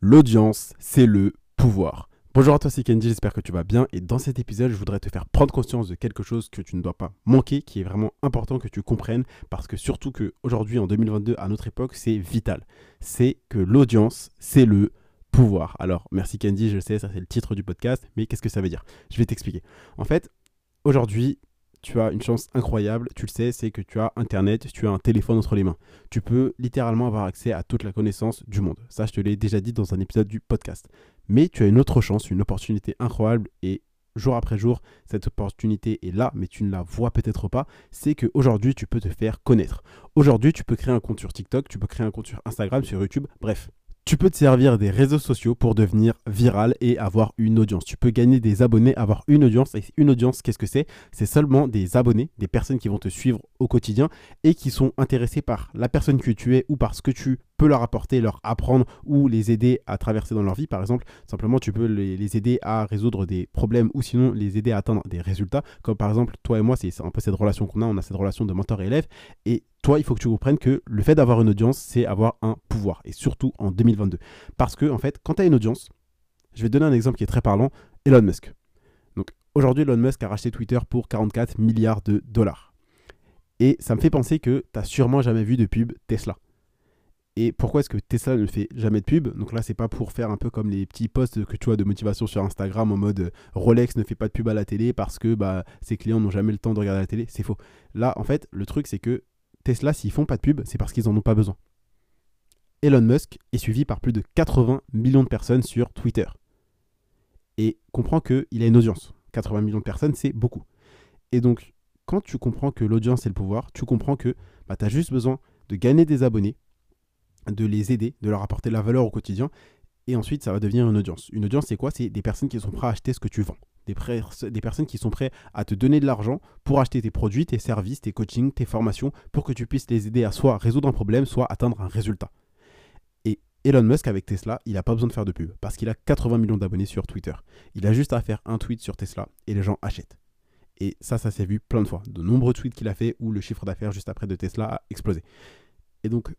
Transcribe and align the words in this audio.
L'audience, 0.00 0.74
c'est 0.78 1.06
le 1.06 1.32
pouvoir. 1.56 2.08
Bonjour 2.32 2.54
à 2.54 2.60
toi, 2.60 2.70
c'est 2.70 2.84
Kenji, 2.84 3.08
j'espère 3.08 3.32
que 3.32 3.40
tu 3.40 3.50
vas 3.50 3.64
bien. 3.64 3.88
Et 3.92 4.00
dans 4.00 4.20
cet 4.20 4.38
épisode, 4.38 4.70
je 4.70 4.76
voudrais 4.76 5.00
te 5.00 5.08
faire 5.08 5.26
prendre 5.26 5.52
conscience 5.52 5.88
de 5.88 5.96
quelque 5.96 6.22
chose 6.22 6.48
que 6.50 6.62
tu 6.62 6.76
ne 6.76 6.82
dois 6.82 6.96
pas 6.96 7.12
manquer, 7.24 7.62
qui 7.62 7.80
est 7.80 7.82
vraiment 7.82 8.12
important 8.22 8.60
que 8.60 8.68
tu 8.68 8.80
comprennes, 8.80 9.24
parce 9.50 9.66
que 9.66 9.76
surtout 9.76 10.12
qu'aujourd'hui, 10.12 10.78
en 10.78 10.86
2022, 10.86 11.34
à 11.36 11.48
notre 11.48 11.66
époque, 11.66 11.96
c'est 11.96 12.16
vital. 12.16 12.64
C'est 13.00 13.38
que 13.48 13.58
l'audience, 13.58 14.28
c'est 14.38 14.66
le 14.66 14.92
pouvoir. 15.32 15.74
Alors, 15.80 16.06
merci 16.12 16.38
Kenji, 16.38 16.70
je 16.70 16.78
sais, 16.78 17.00
ça 17.00 17.10
c'est 17.12 17.18
le 17.18 17.26
titre 17.26 17.56
du 17.56 17.64
podcast, 17.64 18.08
mais 18.16 18.26
qu'est-ce 18.26 18.42
que 18.42 18.48
ça 18.48 18.60
veut 18.60 18.68
dire? 18.68 18.84
Je 19.10 19.18
vais 19.18 19.26
t'expliquer. 19.26 19.64
En 19.96 20.04
fait, 20.04 20.30
aujourd'hui, 20.84 21.40
tu 21.82 22.00
as 22.00 22.10
une 22.10 22.22
chance 22.22 22.48
incroyable, 22.54 23.08
tu 23.14 23.26
le 23.26 23.30
sais, 23.30 23.52
c'est 23.52 23.70
que 23.70 23.82
tu 23.82 24.00
as 24.00 24.12
Internet, 24.16 24.66
tu 24.72 24.86
as 24.86 24.90
un 24.90 24.98
téléphone 24.98 25.38
entre 25.38 25.54
les 25.54 25.64
mains. 25.64 25.76
Tu 26.10 26.20
peux 26.20 26.54
littéralement 26.58 27.06
avoir 27.06 27.24
accès 27.24 27.52
à 27.52 27.62
toute 27.62 27.82
la 27.82 27.92
connaissance 27.92 28.44
du 28.48 28.60
monde. 28.60 28.78
Ça, 28.88 29.06
je 29.06 29.12
te 29.12 29.20
l'ai 29.20 29.36
déjà 29.36 29.60
dit 29.60 29.72
dans 29.72 29.94
un 29.94 30.00
épisode 30.00 30.28
du 30.28 30.40
podcast. 30.40 30.88
Mais 31.28 31.48
tu 31.48 31.62
as 31.62 31.66
une 31.66 31.78
autre 31.78 32.00
chance, 32.00 32.30
une 32.30 32.40
opportunité 32.40 32.94
incroyable 32.98 33.48
et 33.62 33.82
jour 34.16 34.34
après 34.34 34.58
jour, 34.58 34.82
cette 35.06 35.26
opportunité 35.26 36.06
est 36.06 36.14
là, 36.14 36.32
mais 36.34 36.48
tu 36.48 36.64
ne 36.64 36.70
la 36.70 36.82
vois 36.82 37.10
peut-être 37.10 37.48
pas, 37.48 37.66
c'est 37.90 38.14
qu'aujourd'hui, 38.14 38.74
tu 38.74 38.86
peux 38.86 39.00
te 39.00 39.08
faire 39.08 39.42
connaître. 39.42 39.82
Aujourd'hui, 40.14 40.52
tu 40.52 40.64
peux 40.64 40.76
créer 40.76 40.94
un 40.94 41.00
compte 41.00 41.20
sur 41.20 41.32
TikTok, 41.32 41.68
tu 41.68 41.78
peux 41.78 41.86
créer 41.86 42.06
un 42.06 42.10
compte 42.10 42.26
sur 42.26 42.42
Instagram, 42.44 42.84
sur 42.84 43.00
YouTube, 43.00 43.26
bref, 43.40 43.70
tu 44.08 44.16
peux 44.16 44.30
te 44.30 44.38
servir 44.38 44.78
des 44.78 44.88
réseaux 44.88 45.18
sociaux 45.18 45.54
pour 45.54 45.74
devenir 45.74 46.14
viral 46.26 46.74
et 46.80 46.96
avoir 46.96 47.34
une 47.36 47.58
audience. 47.58 47.84
Tu 47.84 47.98
peux 47.98 48.08
gagner 48.08 48.40
des 48.40 48.62
abonnés, 48.62 48.94
avoir 48.96 49.22
une 49.28 49.44
audience. 49.44 49.74
Et 49.74 49.82
une 49.98 50.08
audience, 50.08 50.40
qu'est-ce 50.40 50.56
que 50.56 50.64
c'est? 50.64 50.86
C'est 51.12 51.26
seulement 51.26 51.68
des 51.68 51.94
abonnés, 51.94 52.30
des 52.38 52.48
personnes 52.48 52.78
qui 52.78 52.88
vont 52.88 52.96
te 52.96 53.10
suivre 53.10 53.42
au 53.58 53.68
quotidien 53.68 54.08
et 54.44 54.54
qui 54.54 54.70
sont 54.70 54.94
intéressées 54.96 55.42
par 55.42 55.70
la 55.74 55.90
personne 55.90 56.22
que 56.22 56.30
tu 56.30 56.56
es 56.56 56.64
ou 56.70 56.78
par 56.78 56.94
ce 56.94 57.02
que 57.02 57.10
tu 57.10 57.38
peux 57.58 57.66
leur 57.66 57.82
apporter, 57.82 58.22
leur 58.22 58.40
apprendre 58.42 58.86
ou 59.04 59.28
les 59.28 59.50
aider 59.50 59.80
à 59.86 59.98
traverser 59.98 60.34
dans 60.34 60.42
leur 60.42 60.54
vie. 60.54 60.66
Par 60.66 60.80
exemple, 60.80 61.04
simplement, 61.26 61.58
tu 61.58 61.72
peux 61.72 61.84
les, 61.84 62.36
aider 62.36 62.58
à 62.62 62.86
résoudre 62.86 63.26
des 63.26 63.46
problèmes 63.52 63.90
ou 63.92 64.00
sinon 64.00 64.32
les 64.32 64.56
aider 64.56 64.72
à 64.72 64.78
atteindre 64.78 65.02
des 65.06 65.20
résultats. 65.20 65.62
Comme 65.82 65.96
par 65.96 66.08
exemple, 66.08 66.34
toi 66.42 66.58
et 66.58 66.62
moi, 66.62 66.76
c'est 66.76 67.00
un 67.02 67.10
peu 67.10 67.20
cette 67.20 67.34
relation 67.34 67.66
qu'on 67.66 67.82
a. 67.82 67.86
On 67.86 67.96
a 67.98 68.02
cette 68.02 68.16
relation 68.16 68.46
de 68.46 68.52
mentor 68.52 68.80
et 68.80 68.86
élève. 68.86 69.06
Et 69.44 69.64
toi, 69.82 69.98
il 69.98 70.04
faut 70.04 70.14
que 70.14 70.20
tu 70.20 70.28
comprennes 70.28 70.58
que 70.58 70.82
le 70.86 71.02
fait 71.02 71.16
d'avoir 71.16 71.40
une 71.42 71.48
audience, 71.50 71.78
c'est 71.78 72.06
avoir 72.06 72.36
un 72.42 72.56
pouvoir. 72.68 73.02
Et 73.04 73.12
surtout 73.12 73.52
en 73.58 73.72
2022. 73.72 74.18
Parce 74.56 74.76
que, 74.76 74.88
en 74.88 74.98
fait, 74.98 75.18
quand 75.22 75.34
tu 75.34 75.42
as 75.42 75.44
une 75.44 75.54
audience, 75.54 75.88
je 76.54 76.62
vais 76.62 76.68
te 76.68 76.72
donner 76.72 76.86
un 76.86 76.92
exemple 76.92 77.18
qui 77.18 77.24
est 77.24 77.28
très 77.28 77.42
parlant 77.42 77.70
Elon 78.04 78.22
Musk. 78.22 78.52
Donc, 79.16 79.30
aujourd'hui, 79.54 79.82
Elon 79.82 79.96
Musk 79.96 80.22
a 80.22 80.28
racheté 80.28 80.52
Twitter 80.52 80.78
pour 80.88 81.08
44 81.08 81.58
milliards 81.58 82.02
de 82.02 82.22
dollars. 82.24 82.72
Et 83.58 83.76
ça 83.80 83.96
me 83.96 84.00
fait 84.00 84.10
penser 84.10 84.38
que 84.38 84.64
tu 84.72 84.78
n'as 84.78 84.84
sûrement 84.84 85.22
jamais 85.22 85.42
vu 85.42 85.56
de 85.56 85.66
pub 85.66 85.92
Tesla. 86.06 86.36
Et 87.40 87.52
pourquoi 87.52 87.82
est-ce 87.82 87.88
que 87.88 87.98
Tesla 87.98 88.36
ne 88.36 88.46
fait 88.46 88.66
jamais 88.74 88.98
de 88.98 89.04
pub? 89.04 89.28
Donc 89.38 89.52
là, 89.52 89.62
c'est 89.62 89.72
pas 89.72 89.86
pour 89.86 90.10
faire 90.10 90.28
un 90.28 90.36
peu 90.36 90.50
comme 90.50 90.70
les 90.70 90.86
petits 90.86 91.06
posts 91.06 91.44
que 91.44 91.56
tu 91.56 91.66
vois 91.66 91.76
de 91.76 91.84
motivation 91.84 92.26
sur 92.26 92.42
Instagram 92.42 92.90
en 92.90 92.96
mode 92.96 93.20
euh, 93.20 93.30
Rolex 93.54 93.94
ne 93.94 94.02
fait 94.02 94.16
pas 94.16 94.26
de 94.26 94.32
pub 94.32 94.48
à 94.48 94.54
la 94.54 94.64
télé 94.64 94.92
parce 94.92 95.20
que 95.20 95.36
bah, 95.36 95.64
ses 95.80 95.96
clients 95.96 96.18
n'ont 96.18 96.32
jamais 96.32 96.50
le 96.50 96.58
temps 96.58 96.74
de 96.74 96.80
regarder 96.80 96.98
la 96.98 97.06
télé. 97.06 97.26
C'est 97.28 97.44
faux. 97.44 97.56
Là, 97.94 98.12
en 98.16 98.24
fait, 98.24 98.48
le 98.50 98.66
truc, 98.66 98.88
c'est 98.88 98.98
que 98.98 99.22
Tesla, 99.62 99.92
s'ils 99.92 100.10
font 100.10 100.26
pas 100.26 100.34
de 100.34 100.40
pub, 100.40 100.62
c'est 100.64 100.78
parce 100.78 100.92
qu'ils 100.92 101.08
en 101.08 101.16
ont 101.16 101.20
pas 101.20 101.36
besoin. 101.36 101.54
Elon 102.82 103.02
Musk 103.02 103.38
est 103.52 103.58
suivi 103.58 103.84
par 103.84 104.00
plus 104.00 104.12
de 104.12 104.24
80 104.34 104.80
millions 104.92 105.22
de 105.22 105.28
personnes 105.28 105.62
sur 105.62 105.92
Twitter. 105.92 106.26
Et 107.56 107.78
comprend 107.92 108.20
qu'il 108.20 108.62
a 108.64 108.66
une 108.66 108.76
audience. 108.76 109.14
80 109.30 109.60
millions 109.60 109.78
de 109.78 109.84
personnes, 109.84 110.16
c'est 110.16 110.32
beaucoup. 110.32 110.64
Et 111.30 111.40
donc, 111.40 111.72
quand 112.04 112.20
tu 112.20 112.36
comprends 112.36 112.72
que 112.72 112.84
l'audience 112.84 113.26
est 113.26 113.28
le 113.28 113.34
pouvoir, 113.34 113.70
tu 113.70 113.84
comprends 113.84 114.16
que 114.16 114.34
bah, 114.66 114.74
tu 114.74 114.84
as 114.84 114.88
juste 114.88 115.12
besoin 115.12 115.38
de 115.68 115.76
gagner 115.76 116.04
des 116.04 116.24
abonnés, 116.24 116.56
de 117.50 117.66
les 117.66 117.92
aider, 117.92 118.14
de 118.20 118.30
leur 118.30 118.42
apporter 118.42 118.70
de 118.70 118.74
la 118.74 118.82
valeur 118.82 119.04
au 119.04 119.10
quotidien. 119.10 119.50
Et 120.06 120.16
ensuite, 120.16 120.42
ça 120.42 120.52
va 120.52 120.60
devenir 120.60 120.88
une 120.88 120.96
audience. 120.96 121.28
Une 121.30 121.44
audience, 121.44 121.66
c'est 121.66 121.76
quoi? 121.76 121.90
C'est 121.90 122.08
des 122.08 122.22
personnes 122.22 122.48
qui 122.48 122.58
sont 122.58 122.70
prêtes 122.70 122.84
à 122.84 122.88
acheter 122.88 123.12
ce 123.12 123.20
que 123.20 123.28
tu 123.28 123.42
vends. 123.42 123.56
Des, 123.86 124.60
personnes 124.60 124.84
qui 124.84 124.98
sont 124.98 125.08
prêtes 125.08 125.32
à 125.54 125.64
te 125.64 125.74
donner 125.74 125.98
de 125.98 126.06
l'argent 126.06 126.42
pour 126.64 126.78
acheter 126.80 127.00
tes 127.00 127.10
produits, 127.10 127.46
tes 127.46 127.58
services, 127.58 128.02
tes 128.02 128.12
coachings, 128.12 128.52
tes 128.52 128.66
formations, 128.66 129.12
pour 129.32 129.44
que 129.44 129.52
tu 129.52 129.66
puisses 129.66 129.88
les 129.90 130.06
aider 130.06 130.24
à 130.24 130.32
soit 130.32 130.58
résoudre 130.58 130.88
un 130.88 130.92
problème, 130.92 131.24
soit 131.24 131.50
atteindre 131.50 131.80
un 131.80 131.88
résultat. 131.88 132.30
Et 133.24 133.40
Elon 133.64 133.82
Musk, 133.82 134.06
avec 134.06 134.26
Tesla, 134.26 134.60
il 134.66 134.74
n'a 134.74 134.82
pas 134.82 134.92
besoin 134.92 135.08
de 135.08 135.12
faire 135.14 135.24
de 135.24 135.32
pub, 135.32 135.52
parce 135.62 135.76
qu'il 135.76 135.88
a 135.88 135.94
80 135.94 136.36
millions 136.36 136.58
d'abonnés 136.58 136.84
sur 136.84 137.06
Twitter. 137.06 137.32
Il 137.74 137.86
a 137.86 137.94
juste 137.94 138.12
à 138.12 138.20
faire 138.20 138.42
un 138.44 138.58
tweet 138.58 138.82
sur 138.82 138.94
Tesla, 138.94 139.28
et 139.46 139.54
les 139.54 139.62
gens 139.62 139.78
achètent. 139.80 140.18
Et 140.80 140.96
ça, 141.00 141.18
ça 141.18 141.30
s'est 141.30 141.46
vu 141.46 141.58
plein 141.58 141.82
de 141.82 141.88
fois. 141.88 142.02
De 142.06 142.22
nombreux 142.22 142.52
tweets 142.52 142.74
qu'il 142.74 142.88
a 142.88 142.94
fait 142.94 143.16
où 143.18 143.32
le 143.32 143.40
chiffre 143.40 143.64
d'affaires 143.64 143.92
juste 143.92 144.08
après 144.08 144.26
de 144.26 144.36
Tesla 144.36 144.66
a 144.66 144.82
explosé. 144.90 145.22
Et 146.04 146.08
donc, 146.08 146.34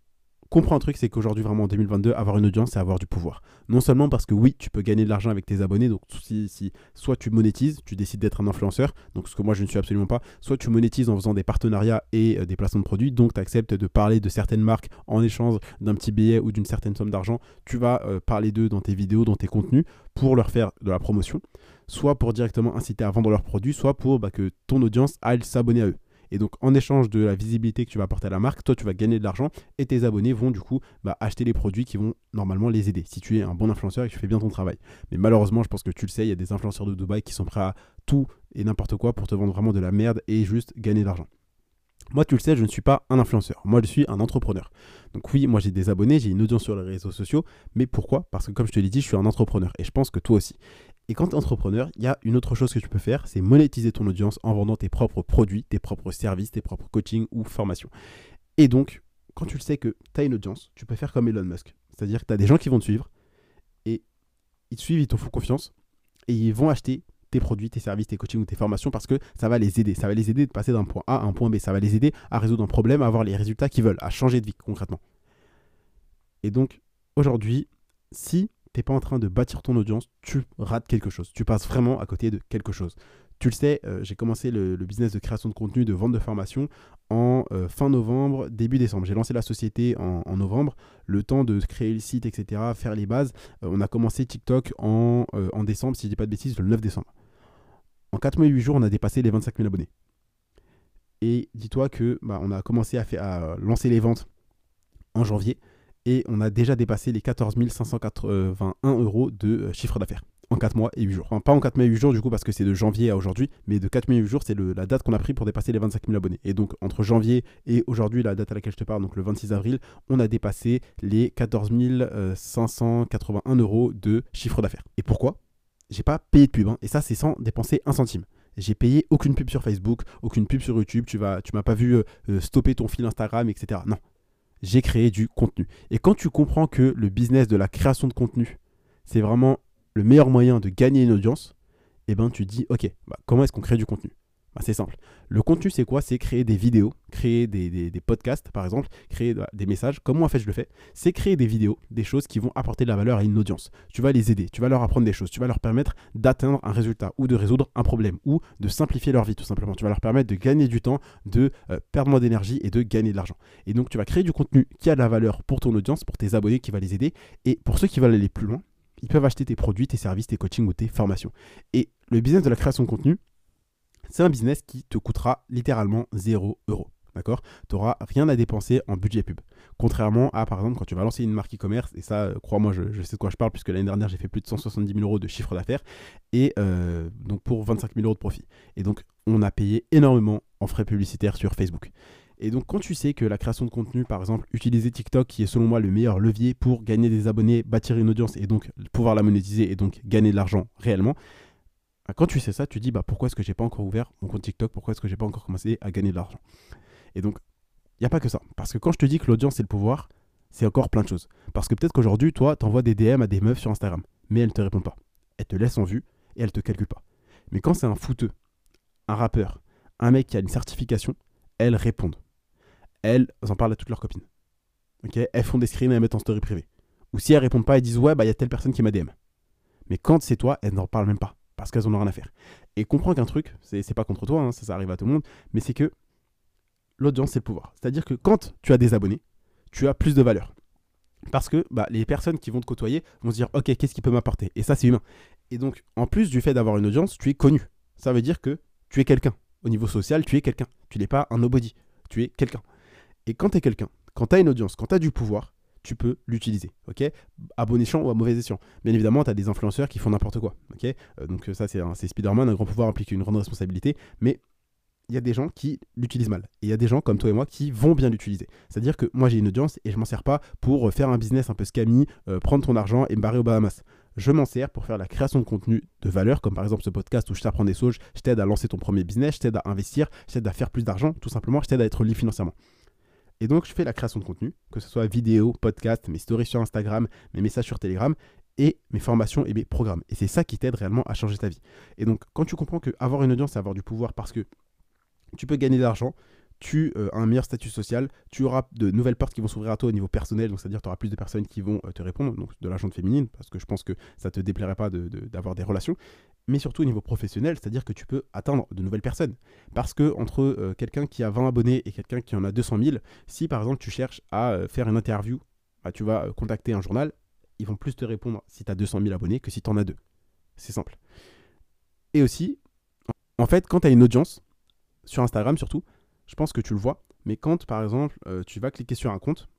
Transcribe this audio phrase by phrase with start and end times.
[0.49, 3.41] comprends un truc, c'est qu'aujourd'hui, vraiment en 2022, avoir une audience, c'est avoir du pouvoir.
[3.67, 6.71] Non seulement parce que oui, tu peux gagner de l'argent avec tes abonnés, donc si,
[6.95, 9.77] soit tu monétises, tu décides d'être un influenceur, donc ce que moi je ne suis
[9.77, 13.11] absolument pas, soit tu monétises en faisant des partenariats et euh, des placements de produits,
[13.11, 16.65] donc tu acceptes de parler de certaines marques en échange d'un petit billet ou d'une
[16.65, 19.83] certaine somme d'argent, tu vas euh, parler d'eux dans tes vidéos, dans tes contenus,
[20.15, 21.41] pour leur faire de la promotion,
[21.87, 25.43] soit pour directement inciter à vendre leurs produits, soit pour bah, que ton audience aille
[25.43, 25.95] s'abonner à eux.
[26.31, 28.75] Et donc, en échange de la visibilité que tu vas apporter à la marque, toi,
[28.75, 31.85] tu vas gagner de l'argent et tes abonnés vont du coup bah, acheter les produits
[31.85, 34.27] qui vont normalement les aider si tu es un bon influenceur et que tu fais
[34.27, 34.77] bien ton travail.
[35.11, 37.21] Mais malheureusement, je pense que tu le sais, il y a des influenceurs de Dubaï
[37.21, 37.75] qui sont prêts à
[38.05, 41.05] tout et n'importe quoi pour te vendre vraiment de la merde et juste gagner de
[41.05, 41.27] l'argent.
[42.11, 43.61] Moi, tu le sais, je ne suis pas un influenceur.
[43.65, 44.71] Moi, je suis un entrepreneur.
[45.13, 47.43] Donc oui, moi j'ai des abonnés, j'ai une audience sur les réseaux sociaux,
[47.75, 48.27] mais pourquoi?
[48.31, 50.19] Parce que comme je te l'ai dit, je suis un entrepreneur et je pense que
[50.19, 50.55] toi aussi.
[51.09, 53.27] Et quand tu es entrepreneur, il y a une autre chose que tu peux faire,
[53.27, 57.25] c'est monétiser ton audience en vendant tes propres produits, tes propres services, tes propres coachings
[57.31, 57.89] ou formations.
[58.57, 59.01] Et donc,
[59.33, 61.73] quand tu le sais que tu as une audience, tu peux faire comme Elon Musk.
[61.89, 63.09] C'est-à-dire que tu as des gens qui vont te suivre
[63.85, 64.03] et
[64.69, 65.73] ils te suivent, ils te font confiance
[66.27, 69.17] et ils vont acheter tes produits, tes services, tes coachings ou tes formations parce que
[69.33, 69.95] ça va les aider.
[69.95, 71.57] Ça va les aider de passer d'un point A à un point B.
[71.57, 74.11] Ça va les aider à résoudre un problème, à avoir les résultats qu'ils veulent, à
[74.11, 74.99] changer de vie concrètement.
[76.43, 76.81] Et donc,
[77.15, 77.67] aujourd'hui,
[78.11, 81.33] si t'es pas en train de bâtir ton audience, tu rates quelque chose.
[81.33, 82.95] Tu passes vraiment à côté de quelque chose.
[83.37, 86.19] Tu le sais, euh, j'ai commencé le, business de création de contenu, de vente de
[86.19, 86.69] formation
[87.09, 89.05] en euh, fin novembre, début décembre.
[89.05, 93.05] J'ai lancé la société en, novembre, le temps de créer le site, etc., faire les
[93.05, 93.33] bases.
[93.63, 95.25] Euh, on a commencé TikTok en,
[95.65, 97.13] décembre, si je dis pas de bêtises, le 9 décembre.
[98.13, 99.89] En 4 mois et 8 jours, on a dépassé les 25 000 abonnés.
[101.19, 104.25] Et dis-toi que bah, on a commencé à, faire, à lancer les ventes
[105.15, 105.59] en janvier
[106.05, 110.75] et on a déjà dépassé les 14 581 euros de euh, chiffre d'affaires en 4
[110.75, 111.25] mois et 8 jours.
[111.29, 113.11] Enfin, pas en 4 mois et 8 jours du coup parce que c'est de janvier
[113.11, 115.33] à aujourd'hui, mais de 4 mois et 8 jours, c'est la date qu'on a pris
[115.33, 116.39] pour dépasser les 25 000 abonnés.
[116.43, 119.21] Et donc entre janvier et aujourd'hui, la date à laquelle je te parle, donc le
[119.21, 119.79] 26 avril,
[120.09, 121.69] on a dépassé les 14
[122.35, 124.83] 581 euros de chiffre d'affaires.
[124.97, 125.37] Et pourquoi?
[125.89, 128.23] J'ai pas payé de pub, hein, et ça c'est sans dépenser un centime.
[128.57, 131.75] J'ai payé aucune pub sur Facebook, aucune pub sur YouTube, tu vas, tu m'as pas
[131.75, 133.81] vu euh, euh, stopper ton fil Instagram, etc.
[133.85, 133.95] Non,
[134.61, 135.67] j'ai créé du contenu.
[135.91, 138.57] Et quand tu comprends que le business de la création de contenu,
[139.05, 139.59] c'est vraiment
[139.93, 141.55] le meilleur moyen de gagner une audience,
[142.07, 144.11] eh ben tu dis, ok, bah, comment est-ce qu'on crée du contenu?
[144.61, 144.95] C'est simple.
[145.29, 146.01] Le contenu, c'est quoi?
[146.01, 149.99] C'est créer des vidéos, créer des, podcasts, par exemple, créer des messages.
[149.99, 152.83] Comment en fait je le fais C'est créer des vidéos, des choses qui vont apporter
[152.83, 153.71] de la valeur à une audience.
[153.93, 156.59] Tu vas les aider, tu vas leur apprendre des choses, tu vas leur permettre d'atteindre
[156.63, 159.75] un résultat ou de résoudre un problème ou de simplifier leur vie tout simplement.
[159.75, 162.81] Tu vas leur permettre de gagner du temps, de euh, perdre moins d'énergie et de
[162.81, 163.37] gagner de l'argent.
[163.67, 166.03] Et donc tu vas créer du contenu qui a de la valeur pour ton audience,
[166.03, 167.13] pour tes abonnés qui va les aider.
[167.45, 168.61] Et pour ceux qui veulent aller plus loin,
[169.01, 171.31] ils peuvent acheter tes produits, tes services, tes coachings ou tes formations.
[171.73, 173.17] Et le business de la création de contenu,
[174.09, 176.87] c'est un business qui te coûtera littéralement 0 euros.
[177.15, 177.41] D'accord?
[177.67, 179.39] Tu n'auras rien à dépenser en budget pub.
[179.77, 182.71] Contrairement à, par exemple, quand tu vas lancer une marque e-commerce, et ça, euh, crois-moi,
[182.71, 184.99] je, sais de quoi je parle, puisque l'année dernière, j'ai fait plus de 170 000
[185.01, 185.81] euros de chiffre d'affaires,
[186.33, 188.45] et euh, donc pour 25 000 euros de profit.
[188.75, 191.91] Et donc, on a payé énormément en frais publicitaires sur Facebook.
[192.39, 195.43] Et donc, quand tu sais que la création de contenu, par exemple, utiliser TikTok, qui
[195.43, 198.71] est selon moi le meilleur levier pour gagner des abonnés, bâtir une audience et donc
[198.93, 201.15] pouvoir la monétiser et donc gagner de l'argent réellement,
[202.13, 204.27] quand tu sais ça, tu dis bah, pourquoi est-ce que j'ai pas encore ouvert mon
[204.27, 204.71] compte TikTok?
[204.71, 206.39] Pourquoi est-ce que j'ai pas encore commencé à gagner de l'argent?
[207.15, 207.37] Et donc,
[207.99, 208.41] il n'y a pas que ça.
[208.55, 210.09] Parce que quand je te dis que l'audience c'est le pouvoir,
[210.51, 211.27] c'est encore plein de choses.
[211.53, 214.41] Parce que peut-être qu'aujourd'hui, toi, tu envoies des DM à des meufs sur Instagram, mais
[214.41, 214.95] elles ne te répondent pas.
[215.37, 216.03] Elles te laissent en vue
[216.35, 217.03] et elles te calculent pas.
[217.51, 218.31] Mais quand c'est un fouteux,
[219.07, 219.61] un rappeur,
[219.99, 221.15] un mec qui a une certification,
[221.57, 222.15] elles répondent.
[223.01, 224.25] Elles en parlent à toutes leurs copines.
[225.03, 225.19] Ok?
[225.31, 226.67] Elles font des screens et elles mettent en story privée.
[227.13, 228.81] Ou si elles répondent pas, elles disent ouais, bah il y a telle personne qui
[228.81, 229.09] m'a DM.
[229.89, 232.13] Mais quand c'est toi, elles n'en parlent même pas parce qu'elles en ont rien à
[232.13, 232.29] faire.
[232.77, 235.23] Et comprends qu'un truc, c'est pas contre toi, hein, ça, arrive à tout le monde,
[235.51, 235.91] mais c'est que
[236.97, 237.73] l'audience, c'est le pouvoir.
[237.75, 239.21] C'est-à-dire que quand tu as des abonnés,
[239.73, 240.55] tu as plus de valeur.
[241.33, 244.01] Parce que bah, les personnes qui vont te côtoyer vont se dire, ok, qu'est-ce qui
[244.01, 244.53] peut m'apporter?
[244.55, 245.01] Et ça, c'est humain.
[245.51, 247.61] Et donc, en plus du fait d'avoir une audience, tu es connu.
[247.97, 248.57] Ça veut dire que
[248.87, 249.35] tu es quelqu'un.
[249.63, 250.67] Au niveau social, tu es quelqu'un.
[250.87, 251.75] Tu n'es pas un nobody.
[252.09, 252.61] Tu es quelqu'un.
[253.25, 255.53] Et quand tu es quelqu'un, quand tu as une audience, quand tu as du pouvoir,
[255.83, 256.71] tu peux l'utiliser.
[256.87, 257.03] ok?
[257.57, 258.59] À bon escient ou à mauvais escient.
[258.83, 260.55] Bien évidemment, tu as des influenceurs qui font n'importe quoi.
[260.73, 260.85] ok?
[260.85, 264.39] Euh, donc ça, c'est Spider-Man, un grand pouvoir implique une grande responsabilité, mais
[265.09, 266.47] il y a des gens qui l'utilisent mal.
[266.61, 268.47] Et il y a des gens comme toi et moi qui vont bien l'utiliser.
[268.69, 271.49] C'est-à-dire que moi, j'ai une audience et je m'en sers pas pour faire un business
[271.49, 273.81] un peu scammy, euh, prendre ton argent et me barrer au Bahamas.
[274.17, 276.89] Je m'en sers pour faire la création de contenu de valeur, comme par exemple ce
[276.89, 279.57] podcast où je t'apprends des choses, je t'aide à lancer ton premier business, je t'aide
[279.57, 282.17] à investir, je t'aide à faire plus d'argent, tout simplement, je t'aide à être libre
[282.17, 282.53] financièrement.
[283.41, 286.45] Et donc, je fais la création de contenu, que ce soit vidéo, podcast, mes stories
[286.45, 288.13] sur Instagram, mes messages sur Telegram,
[288.57, 290.03] et mes formations et mes programmes.
[290.09, 291.61] Et c'est ça qui t'aide réellement à changer ta vie.
[291.97, 294.45] Et donc, quand tu comprends que avoir une audience, c'est avoir du pouvoir parce que
[295.37, 296.13] tu peux gagner de l'argent,
[296.59, 299.71] tu euh, as un meilleur statut social, tu auras de nouvelles portes qui vont s'ouvrir
[299.71, 301.91] à toi au niveau personnel, donc c'est-à-dire tu auras plus de personnes qui vont euh,
[301.91, 304.89] te répondre, donc de l'argent féminine, parce que je pense que ça te déplairait pas
[304.89, 305.95] d'avoir des relations,
[306.47, 309.35] mais surtout au niveau professionnel, c'est-à-dire que tu peux atteindre de nouvelles personnes.
[309.73, 312.79] Parce que entre euh, quelqu'un qui a 20 abonnés et quelqu'un qui en a 200
[312.83, 312.97] 000,
[313.27, 315.39] si par exemple tu cherches à faire une interview,
[315.83, 317.13] bah, tu vas contacter un journal,
[317.59, 319.77] ils vont plus te répondre si tu as 200 000 abonnés que si tu en
[319.77, 319.95] as deux.
[320.57, 320.97] C'est simple.
[322.13, 322.57] Et aussi,
[323.37, 324.41] en fait, quand tu as une audience,
[325.05, 325.83] sur Instagram surtout,
[326.29, 327.03] je pense que tu le vois.
[327.25, 329.49] Mais quand, par exemple, euh, tu vas cliquer sur un compte,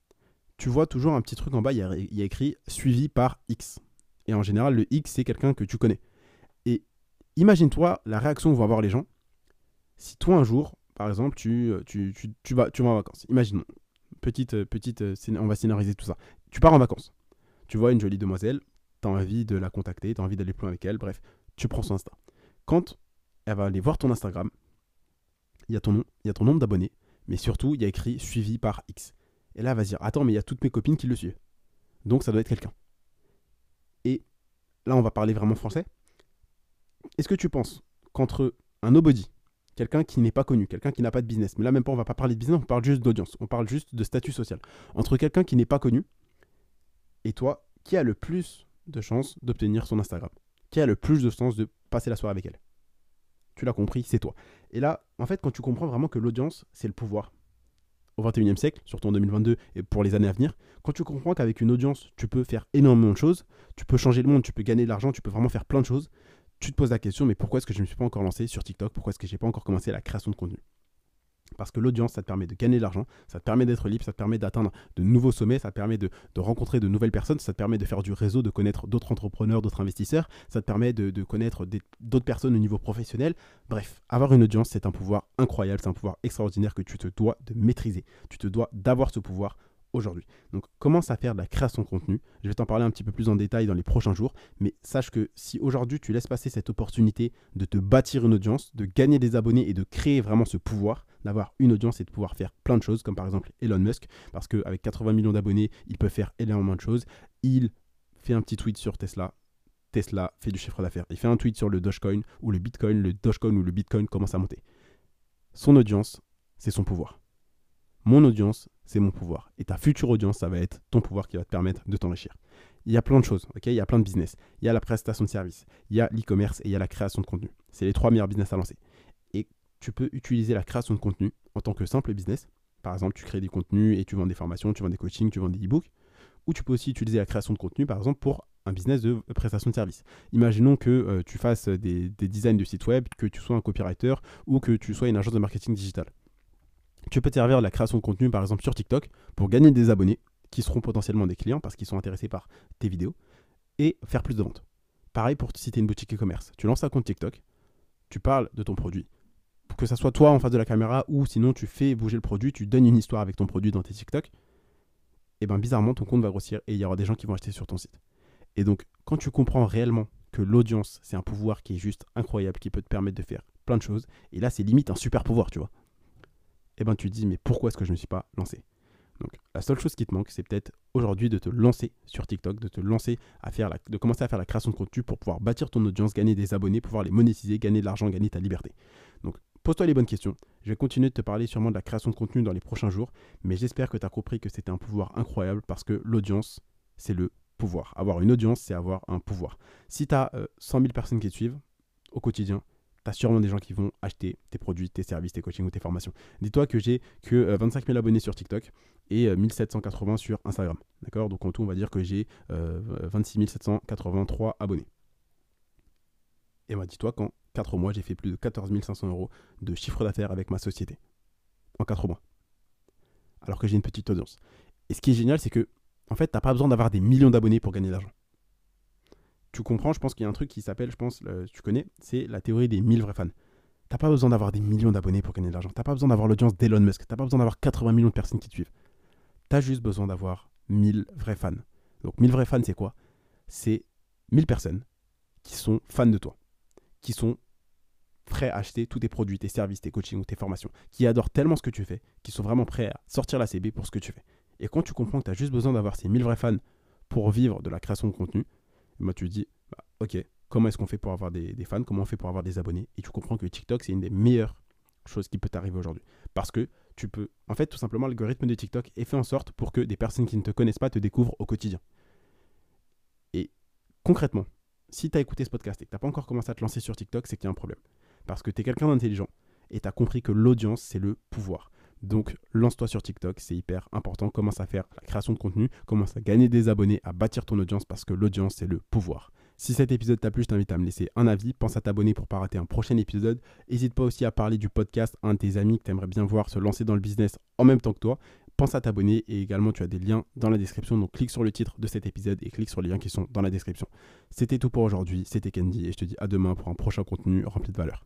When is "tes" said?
152.79-152.89, 163.83-163.95, 204.51-204.59, 204.91-205.03, 205.33-205.43, 205.71-205.81, 249.01-249.09, 249.41-249.49, 249.81-249.91, 250.25-250.37, 295.39-295.59